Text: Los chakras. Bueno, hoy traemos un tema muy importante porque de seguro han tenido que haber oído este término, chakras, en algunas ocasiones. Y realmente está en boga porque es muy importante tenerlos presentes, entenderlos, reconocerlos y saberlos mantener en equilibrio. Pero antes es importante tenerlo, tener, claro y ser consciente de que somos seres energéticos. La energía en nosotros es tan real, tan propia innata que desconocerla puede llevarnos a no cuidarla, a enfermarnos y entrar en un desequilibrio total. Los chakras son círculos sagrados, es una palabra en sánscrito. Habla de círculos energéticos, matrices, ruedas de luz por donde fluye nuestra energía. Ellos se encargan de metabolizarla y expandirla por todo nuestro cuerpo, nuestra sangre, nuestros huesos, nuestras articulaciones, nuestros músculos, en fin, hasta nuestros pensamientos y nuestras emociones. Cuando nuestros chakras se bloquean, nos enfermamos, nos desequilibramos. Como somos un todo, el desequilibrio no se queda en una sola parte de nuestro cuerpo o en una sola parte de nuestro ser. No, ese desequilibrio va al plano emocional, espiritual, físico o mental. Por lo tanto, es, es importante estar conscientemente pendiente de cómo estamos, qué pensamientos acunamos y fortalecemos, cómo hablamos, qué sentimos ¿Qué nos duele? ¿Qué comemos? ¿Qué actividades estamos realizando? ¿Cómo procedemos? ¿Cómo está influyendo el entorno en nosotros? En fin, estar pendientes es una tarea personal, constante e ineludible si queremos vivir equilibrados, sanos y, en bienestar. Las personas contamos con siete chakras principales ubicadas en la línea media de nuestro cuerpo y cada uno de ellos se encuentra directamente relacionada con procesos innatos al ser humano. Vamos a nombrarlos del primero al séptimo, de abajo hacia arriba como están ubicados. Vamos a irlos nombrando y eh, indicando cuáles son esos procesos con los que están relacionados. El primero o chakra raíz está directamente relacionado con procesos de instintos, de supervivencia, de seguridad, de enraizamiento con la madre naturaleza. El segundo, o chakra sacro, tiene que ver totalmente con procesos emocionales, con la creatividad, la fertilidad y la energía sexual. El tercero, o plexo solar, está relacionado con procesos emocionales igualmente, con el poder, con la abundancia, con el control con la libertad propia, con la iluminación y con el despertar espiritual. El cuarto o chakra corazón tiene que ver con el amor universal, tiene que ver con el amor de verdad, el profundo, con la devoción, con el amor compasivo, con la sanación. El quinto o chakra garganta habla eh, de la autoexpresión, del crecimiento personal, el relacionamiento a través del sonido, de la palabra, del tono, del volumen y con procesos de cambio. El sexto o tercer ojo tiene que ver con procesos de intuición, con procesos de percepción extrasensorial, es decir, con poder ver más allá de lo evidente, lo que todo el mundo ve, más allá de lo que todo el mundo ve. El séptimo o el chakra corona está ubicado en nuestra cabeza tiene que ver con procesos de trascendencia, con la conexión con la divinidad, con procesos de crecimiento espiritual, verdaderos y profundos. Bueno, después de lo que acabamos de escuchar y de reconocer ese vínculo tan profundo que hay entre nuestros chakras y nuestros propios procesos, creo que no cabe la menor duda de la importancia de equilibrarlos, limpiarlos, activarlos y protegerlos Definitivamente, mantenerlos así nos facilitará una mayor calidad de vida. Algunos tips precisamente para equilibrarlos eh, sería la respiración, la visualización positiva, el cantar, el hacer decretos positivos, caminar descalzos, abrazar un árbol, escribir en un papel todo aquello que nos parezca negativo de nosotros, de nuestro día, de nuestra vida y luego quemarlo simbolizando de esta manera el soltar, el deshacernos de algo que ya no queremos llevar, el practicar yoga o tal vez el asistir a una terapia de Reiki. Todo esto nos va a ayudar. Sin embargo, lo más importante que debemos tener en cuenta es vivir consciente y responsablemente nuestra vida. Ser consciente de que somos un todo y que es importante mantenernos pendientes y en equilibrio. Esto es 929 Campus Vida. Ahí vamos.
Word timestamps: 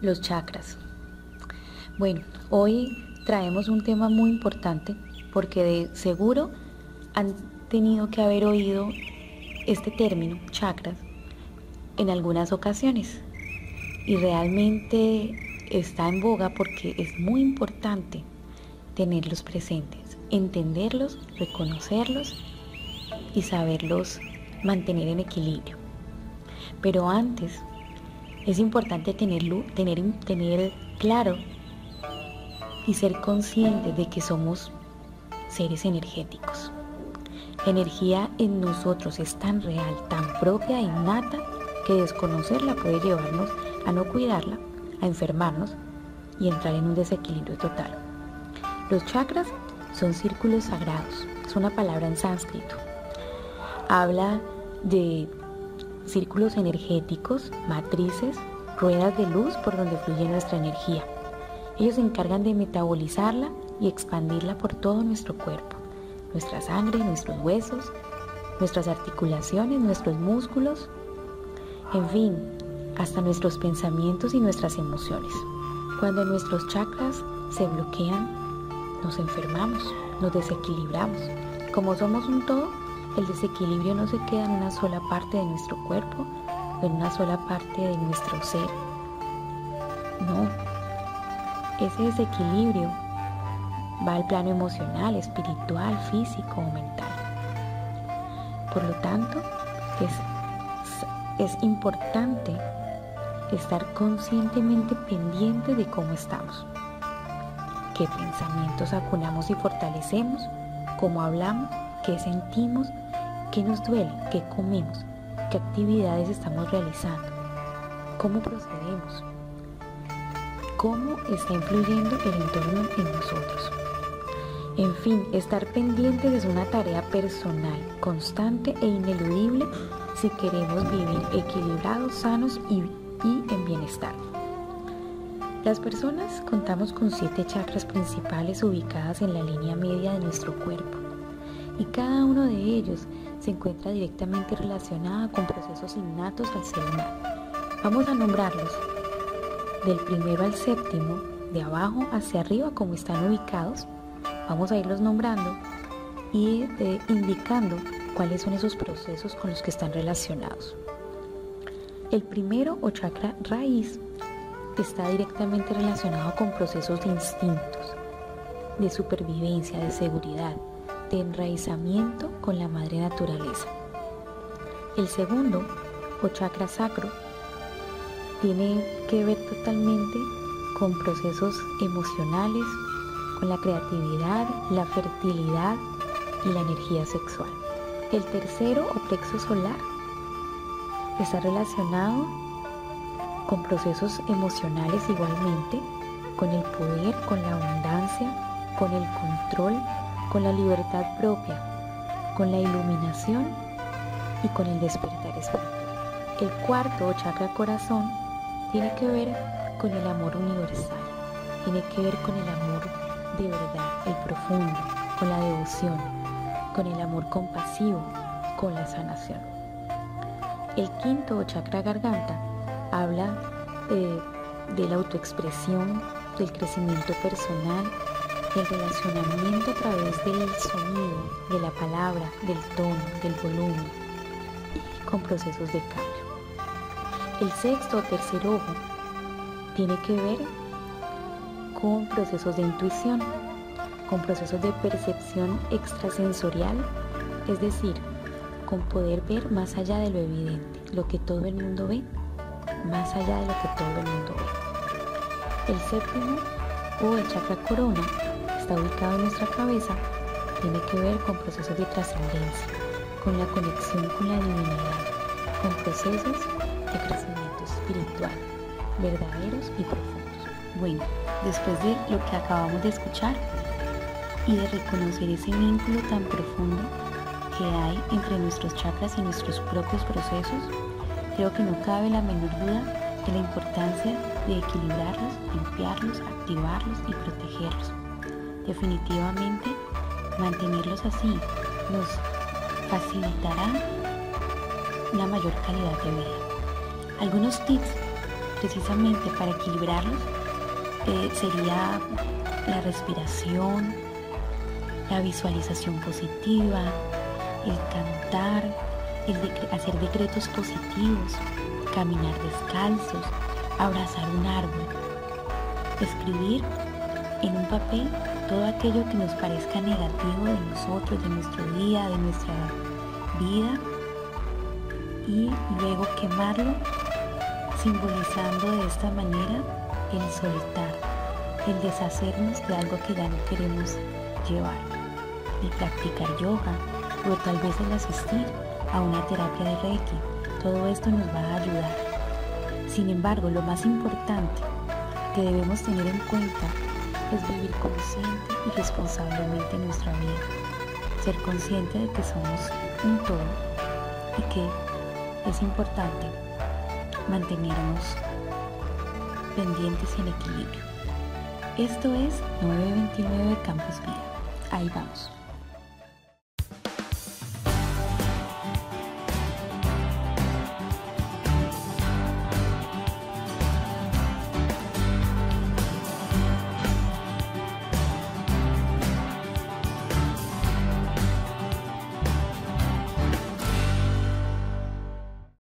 Los 0.00 0.20
chakras. 0.20 0.76
Bueno, 1.98 2.22
hoy 2.50 3.04
traemos 3.24 3.68
un 3.68 3.84
tema 3.84 4.08
muy 4.08 4.30
importante 4.30 4.96
porque 5.32 5.62
de 5.62 5.94
seguro 5.94 6.50
han 7.14 7.34
tenido 7.68 8.10
que 8.10 8.20
haber 8.20 8.44
oído 8.44 8.90
este 9.66 9.90
término, 9.90 10.38
chakras, 10.50 10.96
en 11.96 12.10
algunas 12.10 12.52
ocasiones. 12.52 13.20
Y 14.04 14.16
realmente 14.16 15.34
está 15.70 16.08
en 16.08 16.20
boga 16.20 16.50
porque 16.50 16.94
es 16.98 17.18
muy 17.18 17.40
importante 17.40 18.22
tenerlos 18.94 19.42
presentes, 19.42 20.18
entenderlos, 20.30 21.18
reconocerlos 21.38 22.42
y 23.34 23.42
saberlos 23.42 24.20
mantener 24.64 25.08
en 25.08 25.20
equilibrio. 25.20 25.76
Pero 26.82 27.08
antes 27.08 27.62
es 28.46 28.58
importante 28.58 29.14
tenerlo, 29.14 29.64
tener, 29.74 30.72
claro 30.98 31.36
y 32.86 32.94
ser 32.94 33.20
consciente 33.20 33.92
de 33.92 34.08
que 34.08 34.20
somos 34.20 34.70
seres 35.48 35.84
energéticos. 35.84 36.70
La 37.64 37.70
energía 37.70 38.30
en 38.38 38.60
nosotros 38.60 39.18
es 39.18 39.36
tan 39.36 39.62
real, 39.62 39.94
tan 40.08 40.38
propia 40.40 40.80
innata 40.80 41.38
que 41.86 41.94
desconocerla 41.94 42.74
puede 42.74 43.00
llevarnos 43.00 43.50
a 43.86 43.92
no 43.92 44.04
cuidarla, 44.04 44.58
a 45.00 45.06
enfermarnos 45.06 45.74
y 46.38 46.48
entrar 46.48 46.74
en 46.74 46.84
un 46.84 46.94
desequilibrio 46.94 47.56
total. 47.56 47.98
Los 48.90 49.04
chakras 49.06 49.46
son 49.94 50.12
círculos 50.12 50.64
sagrados, 50.64 51.26
es 51.46 51.56
una 51.56 51.70
palabra 51.70 52.06
en 52.06 52.16
sánscrito. 52.16 52.76
Habla 53.88 54.40
de 54.82 55.26
círculos 56.06 56.56
energéticos, 56.56 57.50
matrices, 57.68 58.36
ruedas 58.78 59.16
de 59.16 59.26
luz 59.26 59.54
por 59.58 59.76
donde 59.76 59.96
fluye 59.98 60.28
nuestra 60.28 60.58
energía. 60.58 61.04
Ellos 61.78 61.96
se 61.96 62.00
encargan 62.00 62.42
de 62.44 62.54
metabolizarla 62.54 63.50
y 63.80 63.88
expandirla 63.88 64.58
por 64.58 64.74
todo 64.74 65.02
nuestro 65.02 65.34
cuerpo, 65.34 65.76
nuestra 66.32 66.60
sangre, 66.60 66.98
nuestros 67.04 67.36
huesos, 67.42 67.92
nuestras 68.60 68.88
articulaciones, 68.88 69.80
nuestros 69.80 70.16
músculos, 70.18 70.88
en 71.92 72.08
fin, 72.10 72.36
hasta 72.96 73.20
nuestros 73.20 73.58
pensamientos 73.58 74.34
y 74.34 74.40
nuestras 74.40 74.78
emociones. 74.78 75.32
Cuando 76.00 76.24
nuestros 76.24 76.66
chakras 76.68 77.24
se 77.50 77.66
bloquean, 77.66 78.28
nos 79.02 79.18
enfermamos, 79.18 79.82
nos 80.20 80.32
desequilibramos. 80.32 81.20
Como 81.72 81.94
somos 81.96 82.26
un 82.26 82.44
todo, 82.46 82.68
el 83.16 83.26
desequilibrio 83.26 83.94
no 83.94 84.06
se 84.06 84.18
queda 84.24 84.44
en 84.44 84.50
una 84.52 84.70
sola 84.70 85.00
parte 85.08 85.36
de 85.36 85.44
nuestro 85.44 85.76
cuerpo 85.84 86.26
o 86.82 86.86
en 86.86 86.92
una 86.92 87.10
sola 87.10 87.38
parte 87.48 87.80
de 87.80 87.96
nuestro 87.96 88.42
ser. 88.42 88.66
No, 90.20 90.48
ese 91.84 92.02
desequilibrio 92.02 92.90
va 94.06 94.16
al 94.16 94.26
plano 94.26 94.50
emocional, 94.50 95.14
espiritual, 95.16 95.98
físico 96.10 96.54
o 96.56 96.72
mental. 96.72 97.08
Por 98.72 98.82
lo 98.82 98.94
tanto, 98.96 99.40
es, 100.00 101.52
es 101.52 101.62
importante 101.62 102.56
estar 103.52 103.84
conscientemente 103.94 104.94
pendiente 105.08 105.74
de 105.76 105.86
cómo 105.86 106.12
estamos, 106.12 106.66
qué 107.96 108.06
pensamientos 108.08 108.92
acunamos 108.92 109.50
y 109.50 109.54
fortalecemos, 109.54 110.48
cómo 110.98 111.22
hablamos, 111.22 111.70
qué 112.04 112.18
sentimos 112.18 112.88
¿Qué 113.54 113.62
nos 113.62 113.84
duele? 113.84 114.10
¿Qué 114.32 114.42
comemos? 114.56 115.04
¿Qué 115.48 115.58
actividades 115.58 116.28
estamos 116.28 116.68
realizando? 116.72 117.28
¿Cómo 118.18 118.40
procedemos? 118.40 119.22
¿Cómo 120.76 121.16
está 121.32 121.54
influyendo 121.54 122.16
el 122.16 122.34
entorno 122.34 122.82
en 122.98 123.04
nosotros? 123.12 123.70
En 124.76 124.92
fin, 124.96 125.24
estar 125.32 125.64
pendientes 125.66 126.32
es 126.32 126.44
una 126.46 126.64
tarea 126.64 127.02
personal, 127.12 127.78
constante 128.00 128.74
e 128.82 128.86
ineludible 128.86 129.66
si 130.16 130.30
queremos 130.30 130.90
vivir 130.90 131.22
equilibrados, 131.32 132.12
sanos 132.12 132.60
y, 132.68 132.80
en 133.22 133.64
bienestar. 133.64 134.14
Las 135.62 135.78
personas 135.78 136.40
contamos 136.50 136.92
con 136.92 137.12
siete 137.12 137.46
chakras 137.46 137.84
principales 137.84 138.64
ubicadas 138.64 139.22
en 139.22 139.32
la 139.32 139.44
línea 139.44 139.76
media 139.76 140.14
de 140.14 140.18
nuestro 140.18 140.52
cuerpo 140.58 141.03
y 141.78 141.84
cada 141.86 142.24
uno 142.24 142.44
de 142.44 142.54
ellos 142.54 143.06
se 143.40 143.50
encuentra 143.50 143.90
directamente 143.90 144.56
relacionada 144.56 145.28
con 145.30 145.46
procesos 145.46 145.96
innatos 145.96 146.48
al 146.54 146.64
ser 146.64 146.84
humano. 146.84 147.10
Vamos 147.82 148.08
a 148.08 148.14
nombrarlos 148.14 148.70
del 149.84 149.98
primero 149.98 150.44
al 150.44 150.54
séptimo, 150.54 151.16
de 151.52 151.62
abajo 151.62 152.06
hacia 152.12 152.40
arriba 152.40 152.70
como 152.70 152.94
están 152.94 153.28
ubicados. 153.28 153.86
Vamos 154.48 154.72
a 154.72 154.76
irlos 154.76 155.00
nombrando 155.00 155.56
y 156.32 156.62
eh, 156.78 156.98
indicando 157.08 157.76
cuáles 158.16 158.42
son 158.42 158.54
esos 158.54 158.74
procesos 158.76 159.34
con 159.34 159.50
los 159.50 159.62
que 159.62 159.70
están 159.70 159.92
relacionados. 159.92 160.74
El 162.10 162.22
primero 162.22 162.78
o 162.80 162.90
chakra 162.90 163.36
raíz 163.42 163.98
está 164.78 165.08
directamente 165.08 165.74
relacionado 165.74 166.34
con 166.36 166.52
procesos 166.52 167.00
de 167.04 167.10
instintos, 167.10 167.94
de 168.78 168.90
supervivencia, 168.90 169.78
de 169.78 169.90
seguridad, 169.90 170.56
de 171.14 171.20
enraizamiento 171.20 172.28
con 172.40 172.58
la 172.58 172.66
madre 172.66 172.98
naturaleza. 172.98 173.68
El 174.96 175.06
segundo, 175.06 175.62
o 176.22 176.28
chakra 176.28 176.66
sacro, 176.66 177.08
tiene 178.42 178.84
que 179.08 179.24
ver 179.24 179.38
totalmente 179.48 180.18
con 180.76 180.92
procesos 181.04 181.54
emocionales, 181.80 182.64
con 183.38 183.48
la 183.48 183.56
creatividad, 183.58 184.48
la 184.70 184.84
fertilidad 184.86 185.76
y 186.44 186.48
la 186.48 186.60
energía 186.62 187.06
sexual. 187.06 187.50
El 188.10 188.24
tercero, 188.24 188.84
o 188.96 189.08
plexo 189.08 189.38
solar, 189.38 189.76
está 191.20 191.38
relacionado 191.38 192.26
con 193.46 193.62
procesos 193.62 194.20
emocionales 194.28 195.00
igualmente, 195.08 195.80
con 196.36 196.48
el 196.48 196.62
poder, 196.76 197.14
con 197.26 197.40
la 197.40 197.54
abundancia, 197.54 198.74
con 198.80 198.92
el 198.92 199.06
control 199.14 199.80
con 200.30 200.44
la 200.44 200.52
libertad 200.52 201.04
propia, 201.18 201.60
con 202.36 202.50
la 202.50 202.58
iluminación 202.58 203.46
y 204.42 204.48
con 204.48 204.66
el 204.66 204.80
despertar 204.80 205.36
espiritual. 205.38 205.84
El 206.40 206.50
cuarto 206.66 207.08
o 207.08 207.12
chakra 207.12 207.48
corazón 207.54 208.10
tiene 208.72 208.92
que 208.96 209.06
ver 209.06 209.36
con 209.80 209.92
el 209.92 210.06
amor 210.06 210.36
universal, 210.36 210.98
tiene 211.64 211.80
que 211.94 212.02
ver 212.02 212.16
con 212.22 212.36
el 212.36 212.48
amor 212.48 212.82
de 213.38 213.48
verdad, 213.48 214.06
el 214.06 214.14
profundo, 214.24 214.72
con 215.18 215.28
la 215.28 215.38
devoción, 215.38 215.96
con 216.74 216.86
el 216.86 217.00
amor 217.00 217.28
compasivo, 217.28 218.02
con 218.56 218.74
la 218.74 218.86
sanación. 218.86 219.38
El 220.76 220.90
quinto 221.02 221.38
o 221.38 221.44
chakra 221.44 221.82
garganta 221.82 222.36
habla 222.90 223.32
eh, 223.90 224.20
de 224.74 224.88
la 224.88 224.96
autoexpresión, 224.96 226.02
del 226.38 226.52
crecimiento 226.52 227.12
personal, 227.22 227.84
el 228.56 228.66
relacionamiento 228.66 229.72
a 229.72 229.74
través 229.74 230.24
del 230.24 230.48
sonido, 230.54 231.28
de 231.50 231.60
la 231.60 231.70
palabra, 231.70 232.30
del 232.42 232.58
tono, 232.76 232.96
del 233.22 233.34
volumen 233.42 233.86
y 234.74 235.04
con 235.04 235.20
procesos 235.22 235.72
de 235.72 235.80
cambio. 235.80 236.14
El 237.40 237.50
sexto 237.50 237.98
o 237.98 238.02
tercer 238.02 238.46
ojo 238.46 238.72
tiene 239.76 239.98
que 240.02 240.12
ver 240.12 240.38
con 241.80 242.08
procesos 242.08 242.56
de 242.56 242.62
intuición, 242.62 243.20
con 244.08 244.20
procesos 244.22 244.62
de 244.62 244.70
percepción 244.74 245.58
extrasensorial, 245.72 246.76
es 247.48 247.60
decir, 247.60 247.94
con 248.66 248.80
poder 248.82 249.20
ver 249.22 249.50
más 249.50 249.76
allá 249.76 249.98
de 249.98 250.10
lo 250.10 250.20
evidente, 250.20 250.80
lo 250.92 251.08
que 251.08 251.18
todo 251.18 251.44
el 251.44 251.54
mundo 251.54 251.88
ve, 251.88 252.02
más 252.84 253.12
allá 253.14 253.40
de 253.40 253.46
lo 253.46 253.52
que 253.62 253.68
todo 253.76 253.88
el 253.88 254.06
mundo 254.06 254.34
ve. 254.36 255.72
El 255.72 255.80
séptimo 255.80 256.36
o 257.02 257.16
el 257.16 257.28
chakra 257.28 257.56
corona 257.66 258.00
está 258.64 258.80
ubicado 258.80 259.16
en 259.16 259.22
nuestra 259.24 259.46
cabeza 259.48 259.94
tiene 260.62 260.80
que 260.90 260.98
ver 260.98 261.18
con 261.18 261.36
procesos 261.36 261.76
de 261.76 261.84
trascendencia, 261.84 262.66
con 263.22 263.38
la 263.38 263.44
conexión 263.48 264.08
con 264.16 264.26
la 264.26 264.36
divinidad, 264.36 265.04
con 265.60 265.74
procesos 265.84 266.40
de 266.90 266.98
crecimiento 267.06 267.62
espiritual, 267.62 268.32
verdaderos 269.00 269.70
y 269.78 269.82
profundos. 269.82 270.48
Bueno, 270.80 271.04
después 271.44 271.78
de 271.84 271.94
lo 272.08 272.24
que 272.24 272.36
acabamos 272.36 272.82
de 272.82 272.88
escuchar 272.88 273.34
y 274.46 274.56
de 274.56 274.66
reconocer 274.68 275.28
ese 275.28 275.50
vínculo 275.50 276.00
tan 276.08 276.22
profundo 276.24 276.80
que 277.58 277.64
hay 277.64 278.02
entre 278.12 278.38
nuestros 278.38 278.74
chakras 278.76 279.18
y 279.18 279.20
nuestros 279.20 279.60
propios 279.60 280.02
procesos, 280.04 280.62
creo 281.36 281.52
que 281.52 281.64
no 281.64 281.78
cabe 281.82 282.08
la 282.08 282.22
menor 282.22 282.48
duda 282.60 283.20
de 283.26 283.32
la 283.32 283.38
importancia 283.40 284.18
de 284.46 284.56
equilibrarlos, 284.56 285.34
limpiarlos, 285.52 286.20
activarlos 286.20 286.98
y 287.06 287.12
protegerlos 287.12 288.03
Definitivamente, 288.66 289.70
mantenerlos 290.38 291.04
así 291.04 291.38
nos 291.90 292.08
facilitará 292.88 293.66
una 295.12 295.26
mayor 295.26 295.52
calidad 295.66 296.02
de 296.02 296.10
vida. 296.10 296.38
Algunos 297.20 297.64
tips 297.66 297.88
precisamente 298.60 299.30
para 299.38 299.50
equilibrarlos 299.50 300.20
eh, 301.06 301.30
sería 301.34 302.00
la 302.66 302.80
respiración, 302.80 303.94
la 305.10 305.20
visualización 305.20 306.00
positiva, 306.00 306.80
el 307.66 307.76
cantar, 307.92 308.64
el 309.26 309.36
hacer 309.72 309.94
decretos 310.00 310.48
positivos, 310.48 311.32
caminar 311.94 312.34
descalzos, 312.42 313.24
abrazar 313.78 314.28
un 314.30 314.46
árbol, 314.46 314.86
escribir 316.00 316.64
en 317.42 317.56
un 317.56 317.68
papel 317.68 318.08
todo 318.48 318.66
aquello 318.66 319.04
que 319.08 319.14
nos 319.14 319.32
parezca 319.32 319.80
negativo 319.80 320.44
de 320.44 320.58
nosotros, 320.70 321.22
de 321.22 321.28
nuestro 321.28 321.64
día, 321.72 322.08
de 322.08 322.18
nuestra 322.18 322.54
vida 323.40 323.78
y 325.26 325.50
luego 325.80 326.06
quemarlo 326.20 326.74
simbolizando 327.82 328.76
de 328.76 328.86
esta 328.86 329.10
manera 329.10 329.62
el 330.12 330.32
soltar, 330.32 330.94
el 331.66 331.80
deshacernos 331.82 332.66
de 332.68 332.76
algo 332.76 332.98
que 333.06 333.14
ya 333.14 333.28
no 333.28 333.36
queremos 333.48 333.96
llevar, 334.48 334.76
el 335.62 335.68
practicar 335.70 336.28
yoga 336.38 336.72
o 337.30 337.34
tal 337.44 337.56
vez 337.58 337.74
el 337.80 337.92
asistir 337.92 338.46
a 338.92 339.00
una 339.00 339.26
terapia 339.26 339.64
de 339.64 339.76
Reiki. 339.82 340.16
Todo 340.62 340.86
esto 340.88 341.10
nos 341.10 341.26
va 341.28 341.40
a 341.40 341.56
ayudar. 341.56 341.96
Sin 342.88 343.10
embargo, 343.10 343.50
lo 343.50 343.62
más 343.62 343.84
importante 343.84 344.62
que 345.34 345.42
debemos 345.42 345.82
tener 345.82 346.06
en 346.06 346.18
cuenta 346.30 346.83
es 347.32 347.48
vivir 347.48 347.70
consciente 347.82 348.54
y 348.66 348.70
responsablemente 348.76 349.78
nuestra 349.78 350.12
vida. 350.12 351.22
Ser 351.22 351.36
consciente 351.42 351.98
de 351.98 352.10
que 352.12 352.22
somos 352.22 352.60
un 353.04 353.18
todo 353.24 353.38
y 354.38 354.42
que 354.52 355.50
es 355.50 355.62
importante 355.62 356.26
mantenernos 357.28 358.16
pendientes 359.56 360.08
y 360.18 360.20
en 360.20 360.28
equilibrio. 360.28 360.80
Esto 361.78 362.14
es 362.14 362.40
929 362.62 363.56
Campus 363.64 364.00
Vida. 364.00 364.22
Ahí 364.70 364.90
vamos. 364.94 365.30